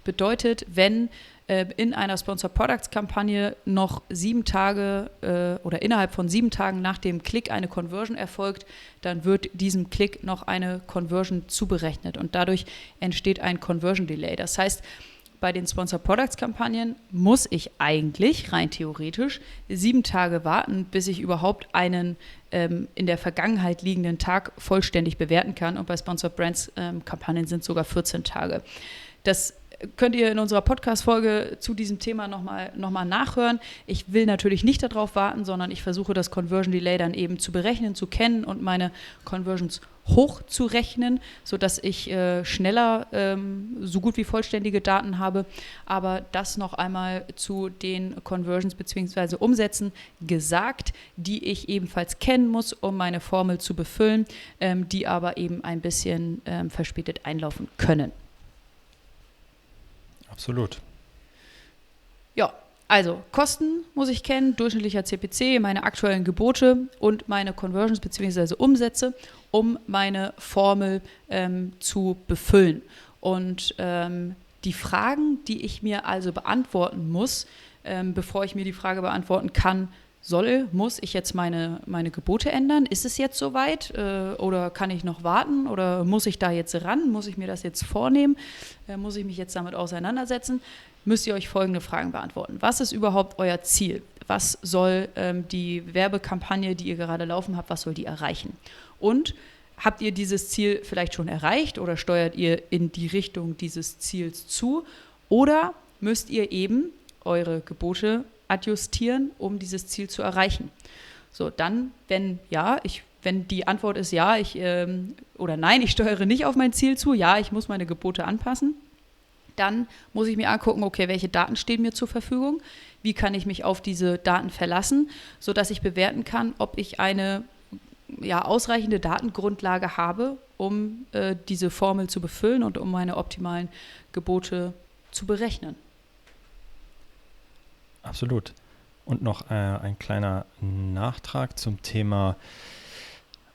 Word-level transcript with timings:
Bedeutet, 0.03 0.65
wenn 0.69 1.11
äh, 1.47 1.67
in 1.77 1.93
einer 1.93 2.17
Sponsored 2.17 2.55
Products 2.55 2.91
Kampagne 2.91 3.55
noch 3.67 4.03
sieben 4.09 4.45
Tage 4.45 5.11
äh, 5.21 5.65
oder 5.67 5.83
innerhalb 5.83 6.15
von 6.15 6.29
sieben 6.29 6.51
Tagen 6.51 6.81
nach 6.81 6.99
dem 6.99 7.23
Klick 7.23 7.51
eine 7.51 7.69
Conversion 7.69 8.17
erfolgt, 8.17 8.65
dann 9.03 9.25
wird 9.25 9.51
diesem 9.53 9.91
Klick 9.91 10.25
noch 10.25 10.45
eine 10.45 10.81
Conversion 10.87 11.49
zuberechnet 11.49 12.17
und 12.17 12.35
dadurch 12.35 12.65
entsteht 13.01 13.41
ein 13.41 13.61
Conversion 13.61 14.07
Delay. 14.07 14.37
Das 14.37 14.57
heißt, 14.59 14.83
bei 15.47 15.53
den 15.53 15.69
Sponsor 15.69 16.01
Products 16.01 16.37
Kampagnen 16.37 16.97
muss 17.13 17.47
ich 17.49 17.71
eigentlich 17.79 18.53
rein 18.53 18.69
theoretisch 18.69 19.41
sieben 19.69 20.03
Tage 20.03 20.45
warten, 20.45 20.87
bis 20.87 21.07
ich 21.07 21.21
überhaupt 21.21 21.69
einen 21.73 22.17
ähm, 22.51 22.89
in 22.97 23.07
der 23.07 23.17
Vergangenheit 23.17 23.81
liegenden 23.83 24.19
Tag 24.19 24.51
vollständig 24.59 25.19
bewerten 25.19 25.55
kann. 25.55 25.79
Und 25.79 25.87
bei 25.87 25.97
Sponsor 25.97 26.31
Brands 26.31 26.73
ähm, 26.75 27.05
Kampagnen 27.05 27.47
sind 27.47 27.63
sogar 27.63 27.85
14 27.85 28.25
Tage. 28.25 28.61
Das 29.23 29.55
könnt 29.97 30.15
ihr 30.15 30.31
in 30.31 30.39
unserer 30.39 30.63
Podcast-Folge 30.63 31.59
zu 31.61 31.75
diesem 31.75 31.99
Thema 31.99 32.29
nochmal 32.29 32.73
noch 32.77 32.91
mal 32.91 33.05
nachhören. 33.05 33.61
Ich 33.87 34.13
will 34.13 34.27
natürlich 34.27 34.65
nicht 34.65 34.83
darauf 34.83 35.15
warten, 35.17 35.45
sondern 35.45 35.71
ich 35.71 35.83
versuche 35.83 36.15
das 36.15 36.31
Conversion 36.31 36.73
Delay 36.73 36.99
dann 36.99 37.15
eben 37.15 37.39
zu 37.39 37.53
berechnen, 37.53 37.95
zu 37.95 38.07
kennen 38.07 38.45
und 38.45 38.63
meine 38.63 38.91
Conversions 39.25 39.81
hochzurechnen, 40.09 41.21
sodass 41.43 41.79
ich 41.79 42.11
äh, 42.11 42.45
schneller 42.45 43.07
ähm, 43.13 43.77
so 43.81 44.01
gut 44.01 44.17
wie 44.17 44.25
vollständige 44.25 44.81
Daten 44.81 45.19
habe. 45.19 45.47
Aber 45.85 46.23
das 46.33 46.57
noch 46.57 46.75
einmal 46.75 47.25
zu 47.35 47.69
den 47.69 48.23
Conversions 48.23 48.75
bzw. 48.75 49.37
Umsätzen 49.37 49.93
gesagt, 50.21 50.93
die 51.17 51.45
ich 51.47 51.69
ebenfalls 51.69 52.19
kennen 52.19 52.49
muss, 52.49 52.73
um 52.73 52.97
meine 52.97 53.21
Formel 53.21 53.59
zu 53.59 53.75
befüllen, 53.75 54.27
ähm, 54.61 54.89
die 54.89 55.07
aber 55.07 55.37
eben 55.37 55.65
ein 55.65 55.81
bisschen 55.81 56.41
ähm, 56.47 56.71
verspätet 56.71 57.21
einlaufen 57.25 57.69
können. 57.77 58.13
Absolut. 60.37 60.79
Ja, 62.35 62.53
also 62.89 63.23
Kosten 63.33 63.85
muss 63.95 64.11
ich 64.11 64.23
kennen, 64.23 64.55
durchschnittlicher 64.55 65.03
CPC, 65.05 65.61
meine 65.61 65.83
aktuellen 65.83 66.25
Gebote 66.25 66.89
und 67.01 67.27
meine 67.27 67.55
Conversions 67.55 68.01
bzw. 68.01 68.55
Umsätze, 68.55 69.15
um 69.51 69.79
meine 69.87 70.35
Formel 70.37 71.01
ähm, 71.31 71.73
zu 71.81 72.19
befüllen. 72.29 72.83
Und 73.21 73.75
ähm, 73.79 74.37
die 74.65 74.75
Fragen, 74.75 75.39
die 75.49 75.65
ich 75.65 75.83
mir 75.83 76.05
also 76.05 76.33
beantworten 76.33 77.11
muss, 77.11 77.47
ähm, 77.83 78.13
bevor 78.13 78.45
ich 78.45 78.55
mir 78.55 78.65
die 78.65 78.75
Frage 78.75 79.01
beantworten 79.01 79.55
kann, 79.55 79.89
soll, 80.27 80.67
muss 80.73 80.99
ich 81.01 81.13
jetzt 81.13 81.35
meine, 81.35 81.81
meine 81.87 82.11
Gebote 82.11 82.51
ändern? 82.51 82.85
Ist 82.85 83.05
es 83.05 83.17
jetzt 83.17 83.39
soweit? 83.39 83.93
Äh, 83.95 84.35
oder 84.39 84.71
kann 84.71 84.91
ich 84.91 85.05
noch 85.05 85.23
warten? 85.23 85.69
Oder 85.69 86.05
muss 86.05 86.27
ich 86.27 86.41
da 86.41 86.51
jetzt 86.51 86.75
ran? 86.83 87.13
Muss 87.13 87.29
ich 87.29 87.37
mir 87.37 87.47
das 87.47 87.63
jetzt 87.63 87.85
vornehmen? 87.85 88.37
Äh, 88.89 88.97
muss 88.97 89.15
ich 89.15 89.25
mich 89.25 89.37
jetzt 89.37 89.55
damit 89.55 89.77
auseinandersetzen? 89.77 90.61
Müsst 91.05 91.29
ihr 91.29 91.35
euch 91.35 91.49
folgende 91.49 91.81
Fragen 91.81 92.11
beantworten. 92.11 92.57
Was 92.59 92.81
ist 92.81 92.91
überhaupt 92.91 93.39
euer 93.39 93.63
Ziel? 93.63 94.03
Was 94.27 94.59
soll 94.63 95.09
ähm, 95.15 95.47
die 95.47 95.95
Werbekampagne, 95.95 96.75
die 96.75 96.89
ihr 96.89 96.97
gerade 96.97 97.25
laufen 97.25 97.57
habt, 97.57 97.71
was 97.71 97.83
soll 97.83 97.95
die 97.95 98.07
erreichen? 98.07 98.57
Und 98.99 99.33
habt 99.79 100.03
ihr 100.03 100.11
dieses 100.11 100.49
Ziel 100.49 100.81
vielleicht 100.83 101.15
schon 101.15 101.29
erreicht 101.29 101.79
oder 101.79 101.97
steuert 101.97 102.35
ihr 102.35 102.61
in 102.73 102.91
die 102.91 103.07
Richtung 103.07 103.57
dieses 103.57 104.01
Ziels 104.01 104.49
zu? 104.49 104.85
Oder 105.29 105.73
müsst 106.01 106.31
ihr 106.31 106.51
eben 106.51 106.91
eure 107.25 107.61
Gebote 107.61 108.25
adjustieren, 108.49 109.31
um 109.39 109.59
dieses 109.59 109.87
Ziel 109.87 110.09
zu 110.09 110.23
erreichen. 110.23 110.71
So, 111.33 111.51
dann, 111.51 111.93
wenn 112.09 112.39
ja, 112.51 112.79
ich, 112.83 113.03
wenn 113.23 113.47
die 113.49 113.67
Antwort 113.67 113.99
ist 113.99 114.13
ja, 114.13 114.37
ich 114.37 114.57
ähm, 114.57 115.15
oder 115.37 115.57
nein, 115.57 115.83
ich 115.83 115.91
steuere 115.91 116.27
nicht 116.27 116.47
auf 116.47 116.57
mein 116.57 116.73
Ziel 116.73 116.97
zu, 116.97 117.13
ja, 117.13 117.39
ich 117.39 117.53
muss 117.53 117.69
meine 117.69 117.87
Gebote 117.87 118.25
anpassen, 118.25 118.75
dann 119.57 119.87
muss 120.13 120.29
ich 120.29 120.37
mir 120.37 120.51
angucken, 120.51 120.83
okay, 120.83 121.09
welche 121.09 121.29
Daten 121.29 121.57
stehen 121.57 121.83
mir 121.83 121.93
zur 121.93 122.09
Verfügung, 122.09 122.63
wie 123.03 123.15
kann 123.15 123.35
ich 123.35 123.47
mich 123.47 123.65
auf 123.65 123.81
diese 123.81 124.19
Daten 124.19 124.51
verlassen, 124.51 125.11
sodass 125.41 125.71
ich 125.71 125.81
bewerten 125.81 126.25
kann, 126.25 126.55
ob 126.59 126.79
ich 126.79 127.01
eine 127.01 127.45
ja, 128.21 128.45
ausreichende 128.45 129.01
Datengrundlage 129.01 129.97
habe, 129.97 130.37
um 130.57 131.07
äh, 131.13 131.37
diese 131.49 131.71
Formel 131.71 132.09
zu 132.09 132.21
befüllen 132.21 132.63
und 132.63 132.79
um 132.79 132.91
meine 132.91 133.17
optimalen 133.17 133.69
Gebote 134.13 134.73
zu 135.11 135.27
berechnen. 135.27 135.75
Absolut. 138.07 138.55
Und 139.05 139.23
noch 139.23 139.51
äh, 139.51 139.55
ein 139.55 139.99
kleiner 139.99 140.47
Nachtrag 140.61 141.59
zum 141.59 141.81
Thema, 141.83 142.37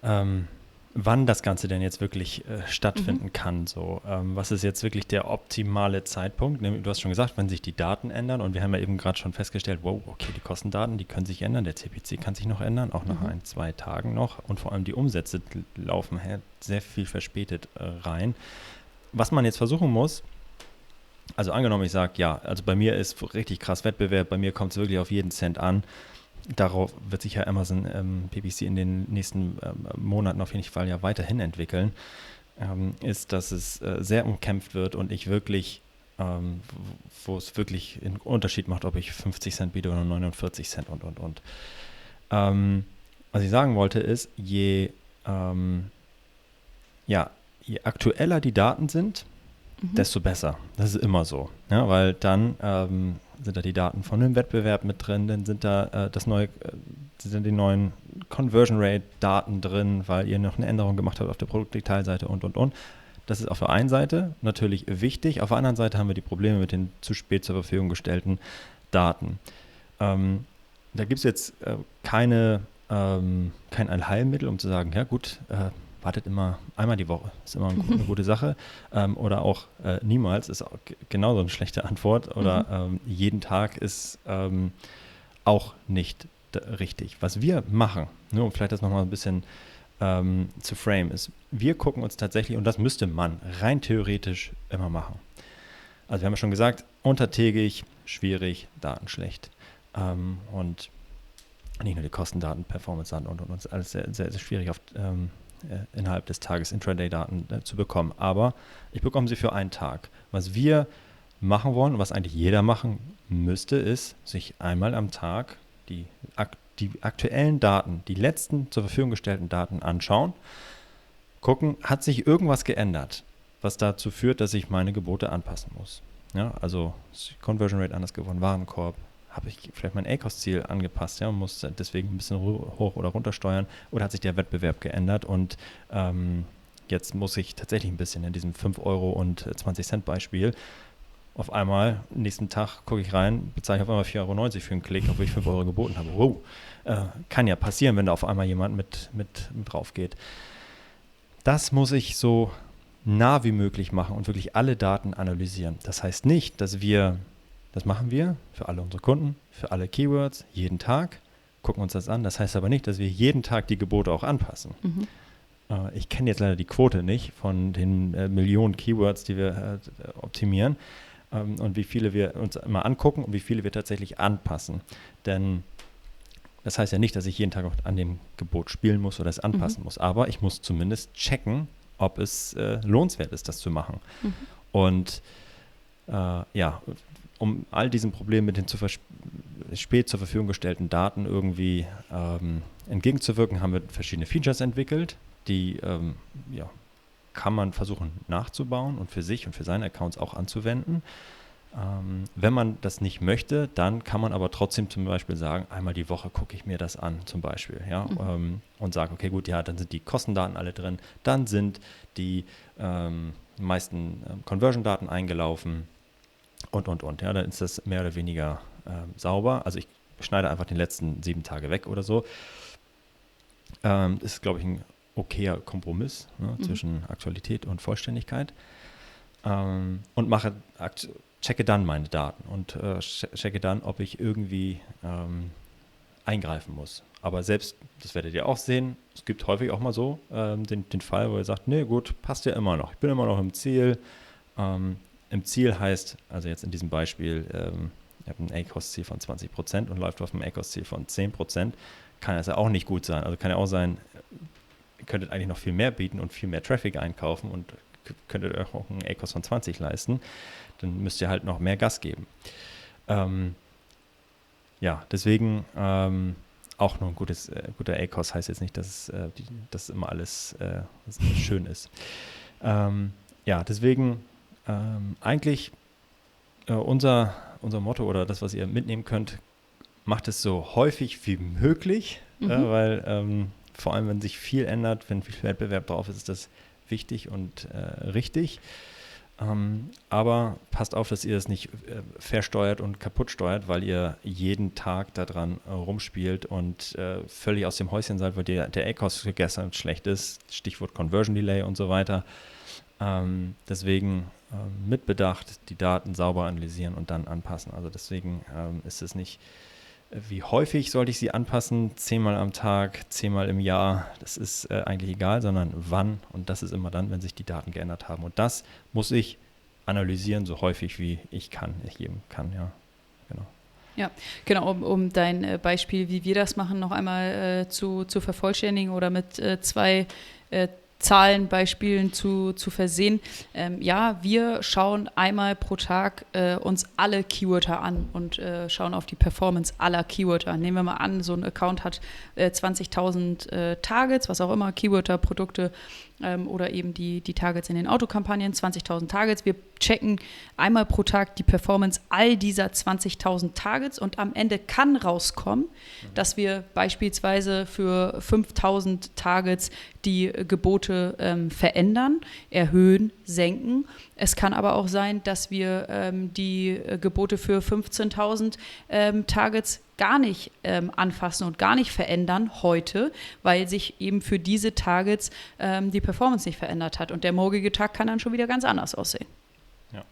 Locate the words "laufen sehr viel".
15.75-17.05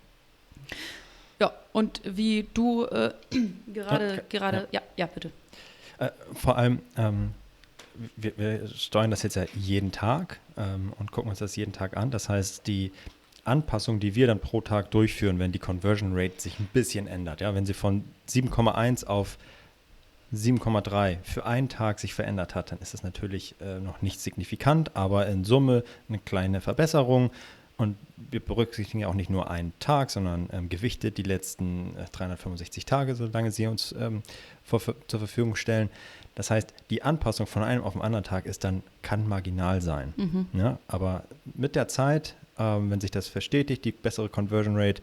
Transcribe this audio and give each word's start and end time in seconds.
Ja, 1.39 1.53
und 1.73 2.01
wie 2.05 2.47
du 2.53 2.85
äh, 2.85 3.13
gerade, 3.73 4.13
okay. 4.13 4.21
gerade, 4.29 4.57
ja. 4.71 4.79
ja, 4.79 4.81
ja, 4.95 5.05
bitte. 5.07 5.31
Äh, 5.97 6.11
vor 6.35 6.55
allem, 6.55 6.83
ähm, 6.95 7.31
wir, 8.15 8.37
wir, 8.37 8.67
steuern 8.67 9.09
das 9.09 9.23
jetzt 9.23 9.37
ja 9.37 9.45
jeden 9.55 9.91
Tag 9.91 10.39
ähm, 10.55 10.93
und 10.99 11.11
gucken 11.11 11.31
uns 11.31 11.39
das 11.39 11.55
jeden 11.55 11.73
Tag 11.73 11.97
an. 11.97 12.11
Das 12.11 12.29
heißt, 12.29 12.67
die 12.67 12.91
Anpassung, 13.43 13.99
die 13.99 14.13
wir 14.13 14.27
dann 14.27 14.39
pro 14.39 14.61
Tag 14.61 14.91
durchführen, 14.91 15.39
wenn 15.39 15.51
die 15.51 15.57
Conversion 15.57 16.11
Rate 16.13 16.39
sich 16.39 16.59
ein 16.59 16.69
bisschen 16.71 17.07
ändert, 17.07 17.41
ja, 17.41 17.55
wenn 17.55 17.65
sie 17.65 17.73
von 17.73 18.03
7,1 18.29 19.07
auf 19.07 19.39
7,3 20.33 21.17
für 21.23 21.45
einen 21.45 21.69
Tag 21.69 21.99
sich 21.99 22.13
verändert 22.13 22.55
hat, 22.55 22.71
dann 22.71 22.79
ist 22.79 22.93
das 22.93 23.03
natürlich 23.03 23.55
äh, 23.61 23.79
noch 23.79 24.01
nicht 24.01 24.19
signifikant, 24.19 24.95
aber 24.95 25.27
in 25.27 25.43
Summe 25.43 25.83
eine 26.07 26.19
kleine 26.19 26.61
Verbesserung. 26.61 27.31
Und 27.77 27.95
wir 28.29 28.41
berücksichtigen 28.41 28.99
ja 28.99 29.07
auch 29.07 29.13
nicht 29.13 29.29
nur 29.29 29.49
einen 29.49 29.71
Tag, 29.79 30.11
sondern 30.11 30.49
ähm, 30.51 30.67
gewichtet 30.67 31.17
die 31.17 31.23
letzten 31.23 31.95
äh, 31.97 32.05
365 32.11 32.85
Tage, 32.85 33.15
solange 33.15 33.51
sie 33.51 33.67
uns 33.67 33.95
ähm, 33.97 34.21
vor, 34.63 34.81
zur 35.07 35.19
Verfügung 35.19 35.55
stellen. 35.55 35.89
Das 36.35 36.51
heißt, 36.51 36.73
die 36.89 37.03
Anpassung 37.03 37.47
von 37.47 37.63
einem 37.63 37.83
auf 37.83 37.93
den 37.93 38.01
anderen 38.01 38.25
Tag 38.25 38.45
ist 38.45 38.65
dann, 38.65 38.83
kann 39.01 39.27
marginal 39.27 39.81
sein. 39.81 40.13
Mhm. 40.17 40.47
Ja, 40.53 40.77
aber 40.87 41.23
mit 41.45 41.75
der 41.77 41.87
Zeit, 41.87 42.35
ähm, 42.57 42.91
wenn 42.91 42.99
sich 42.99 43.11
das 43.11 43.29
verstetigt, 43.29 43.85
die 43.85 43.93
bessere 43.93 44.27
Conversion 44.27 44.75
Rate, 44.77 45.01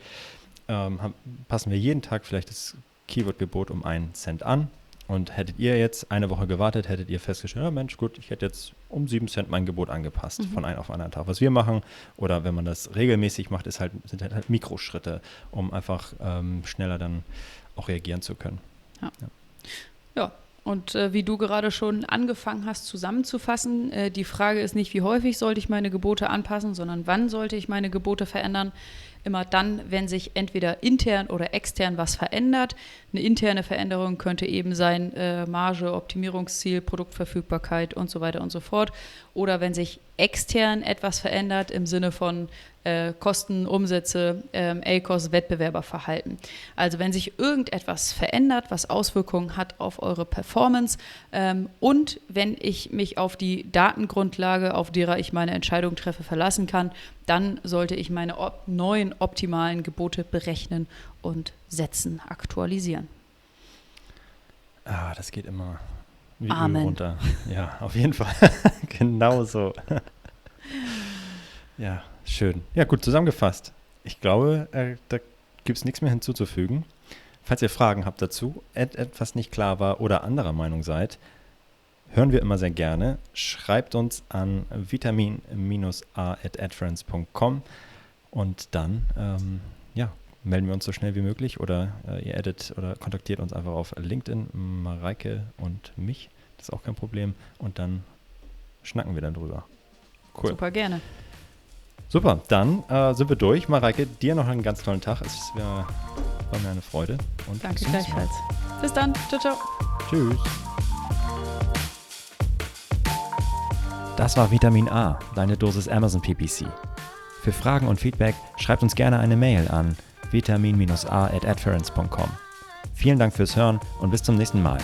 ähm, 0.69 1.01
haben, 1.01 1.15
passen 1.49 1.71
wir 1.71 1.79
jeden 1.79 2.03
Tag 2.03 2.27
vielleicht 2.27 2.51
das 2.51 2.77
Keyword-Gebot 3.09 3.71
um 3.71 3.85
einen 3.85 4.12
Cent 4.15 4.43
an 4.43 4.69
und 5.09 5.37
hättet 5.37 5.59
ihr 5.59 5.79
jetzt 5.79 6.11
eine 6.11 6.31
Woche 6.31 6.47
gewartet, 6.47 6.88
hättet 6.88 7.11
ihr 7.11 7.21
festgestellt, 7.21 7.64
ja 7.64 7.71
Mensch, 7.71 7.97
gut, 7.97 8.19
ich 8.19 8.31
hätte 8.31 8.47
jetzt 8.47 8.73
um 8.88 9.07
sieben 9.07 9.29
Cent 9.29 9.51
mein 9.51 9.66
Gebot 9.66 9.90
angepasst 9.90 10.40
mhm. 10.40 10.49
von 10.49 10.64
einem 10.64 10.79
auf 10.79 10.90
anderen 10.90 11.12
Tag. 11.12 11.27
Was 11.27 11.40
wir 11.40 11.51
machen, 11.51 11.83
oder 12.16 12.45
wenn 12.45 12.55
man 12.55 12.64
das 12.64 12.95
regelmäßig 12.95 13.51
macht, 13.51 13.66
ist 13.66 13.81
halt, 13.81 13.92
sind 14.05 14.23
halt, 14.23 14.35
halt 14.35 14.51
Mikroschritte, 14.51 15.21
um 15.51 15.73
einfach 15.73 16.12
ähm, 16.21 16.62
schneller 16.64 16.99
dann 16.99 17.23
auch 17.77 17.88
reagieren 17.88 18.23
zu 18.23 18.35
können. 18.35 18.59
Ja. 19.01 19.12
ja. 19.21 19.29
ja. 20.16 20.33
Und 20.64 20.97
äh, 20.97 21.12
wie 21.12 21.23
du 21.23 21.38
gerade 21.38 21.71
schon 21.71 22.05
angefangen 22.05 22.66
hast 22.66 22.87
zusammenzufassen, 22.87 23.92
äh, 23.92 24.11
die 24.11 24.25
Frage 24.25 24.61
ist 24.61 24.75
nicht, 24.75 24.95
wie 24.95 25.03
häufig 25.03 25.38
sollte 25.38 25.61
ich 25.61 25.69
meine 25.69 25.90
Gebote 25.90 26.29
anpassen, 26.29 26.75
sondern 26.75 27.07
wann 27.07 27.29
sollte 27.29 27.55
ich 27.55 27.69
meine 27.69 27.88
Gebote 27.88 28.27
verändern 28.27 28.73
immer 29.27 29.45
dann, 29.45 29.83
wenn 29.91 30.09
sich 30.09 30.31
entweder 30.35 30.83
intern 30.83 31.27
oder 31.27 31.53
extern 31.53 31.99
was 31.99 32.17
verändert. 32.17 32.77
Eine 33.12 33.23
interne 33.23 33.62
Veränderung 33.62 34.17
könnte 34.17 34.47
eben 34.47 34.75
sein 34.75 35.12
äh, 35.15 35.45
Marge, 35.47 35.93
Optimierungsziel, 35.93 36.81
Produktverfügbarkeit 36.81 37.93
und 37.95 38.09
so 38.09 38.21
weiter 38.21 38.41
und 38.41 38.51
so 38.51 38.61
fort. 38.61 38.93
Oder 39.35 39.61
wenn 39.61 39.75
sich 39.75 40.01
extern 40.17 40.83
etwas 40.83 41.21
verändert 41.21 41.71
im 41.71 41.87
Sinne 41.87 42.12
von 42.12 42.49
äh, 42.87 43.12
Kosten, 43.18 43.66
Umsätze, 43.66 44.44
ähm, 44.53 44.81
ACOS, 44.85 45.33
Wettbewerberverhalten. 45.33 46.38
Also 46.77 47.01
wenn 47.01 47.12
sich 47.12 47.38
irgendetwas 47.38 48.12
verändert, 48.12 48.66
was 48.68 48.88
Auswirkungen 48.88 49.57
hat 49.57 49.75
auf 49.79 50.01
eure 50.01 50.25
Performance 50.25 50.96
ähm, 51.33 51.68
und 51.81 52.20
wenn 52.29 52.57
ich 52.61 52.92
mich 52.92 53.18
auf 53.18 53.37
die 53.37 53.70
Datengrundlage, 53.72 54.75
auf 54.75 54.92
derer 54.92 55.18
ich 55.18 55.33
meine 55.33 55.51
Entscheidung 55.51 55.96
treffe, 55.96 56.22
verlassen 56.22 56.68
kann, 56.68 56.92
dann 57.27 57.61
sollte 57.64 57.96
ich 57.96 58.09
meine 58.09 58.38
op 58.38 58.62
neuen 58.66 59.14
optimalen 59.18 59.83
Gebote 59.83 60.22
berechnen 60.22 60.87
und 61.22 61.53
setzen, 61.68 62.20
aktualisieren. 62.29 63.09
Ah, 64.85 65.12
das 65.16 65.33
geht 65.33 65.46
immer 65.46 65.81
wie 66.38 66.51
Amen. 66.51 66.77
Öl 66.77 66.85
runter. 66.85 67.18
Ja, 67.53 67.79
auf 67.81 67.96
jeden 67.96 68.12
Fall. 68.12 68.33
genau 68.99 69.42
so. 69.42 69.72
ja, 71.79 72.05
schön. 72.27 72.62
Ja, 72.75 72.85
gut 72.85 73.05
zusammengefasst. 73.05 73.73
Ich 74.05 74.21
glaube, 74.21 74.69
äh, 74.73 74.97
da 75.09 75.19
gibt 75.65 75.79
es 75.79 75.85
nichts 75.85 76.01
mehr 76.01 76.11
hinzuzufügen. 76.11 76.85
Falls 77.43 77.61
ihr 77.62 77.71
Fragen 77.71 78.07
habt 78.07 78.23
dazu, 78.23 78.62
et 78.75 78.95
etwas 78.97 79.35
nicht 79.35 79.53
klar 79.53 79.79
war 79.79 80.01
oder 80.01 80.25
anderer 80.25 80.53
Meinung 80.53 80.83
seid, 80.83 81.19
hören 82.11 82.33
wir 82.33 82.41
immer 82.41 82.57
sehr 82.59 82.71
gerne. 82.71 83.19
Schreibt 83.35 83.95
uns 83.95 84.23
an 84.29 84.65
vitamin-a.adference.com 84.71 87.62
und 88.31 88.75
dann 88.75 89.07
ähm, 89.17 89.61
ja, 89.95 90.12
melden 90.45 90.67
wir 90.67 90.75
uns 90.75 90.85
so 90.85 90.93
schnell 90.93 91.15
wie 91.15 91.21
möglich 91.21 91.61
oder 91.61 91.93
äh, 92.09 92.27
ihr 92.27 92.37
edit 92.37 92.75
oder 92.77 92.97
kontaktiert 92.97 93.41
uns 93.41 93.53
einfach 93.53 93.73
auf 93.73 93.95
LinkedIn, 93.97 94.49
Mareike 94.53 95.43
und 95.59 95.93
mich. 95.97 96.31
Das 96.57 96.69
ist 96.69 96.73
auch 96.73 96.83
kein 96.83 96.95
Problem. 96.95 97.35
Und 97.59 97.79
dann 97.79 98.03
schnacken 98.83 99.15
wir 99.15 99.23
dann 99.23 99.35
drüber. 99.35 99.67
Cool. 100.37 100.51
Super 100.51 100.71
gerne. 100.71 101.01
Super, 102.09 102.40
dann 102.49 102.85
äh, 102.88 103.14
sind 103.14 103.29
wir 103.29 103.37
durch. 103.37 103.69
Mareike, 103.69 104.07
dir 104.07 104.35
noch 104.35 104.47
einen 104.47 104.62
ganz 104.62 104.83
tollen 104.83 105.01
Tag. 105.01 105.21
Es 105.23 105.53
wär, 105.55 105.64
war 105.64 106.59
mir 106.62 106.71
eine 106.71 106.83
Freude. 106.83 107.19
Und 107.47 107.62
Danke 107.62 107.85
gleichfalls. 107.85 108.31
Bis 108.81 108.92
dann. 108.92 109.12
Ciao, 109.29 109.40
ciao. 109.40 109.57
Tschüss. 110.09 110.38
Das 114.16 114.37
war 114.37 114.51
Vitamin 114.51 114.88
A, 114.88 115.19
deine 115.35 115.57
Dosis 115.57 115.88
Amazon 115.88 116.23
PPC. 116.23 116.66
Für 117.42 117.53
Fragen 117.53 117.87
und 117.87 118.01
Feedback 118.01 118.35
schreibt 118.57 118.83
uns 118.83 118.95
gerne 118.95 119.19
eine 119.19 119.37
Mail 119.37 119.69
an 119.69 119.97
vitamin-a 120.31 121.27
at 121.27 121.66
Vielen 122.95 123.19
Dank 123.19 123.35
fürs 123.35 123.57
Hören 123.57 123.79
und 124.01 124.11
bis 124.11 124.23
zum 124.23 124.37
nächsten 124.37 124.62
Mal. 124.62 124.79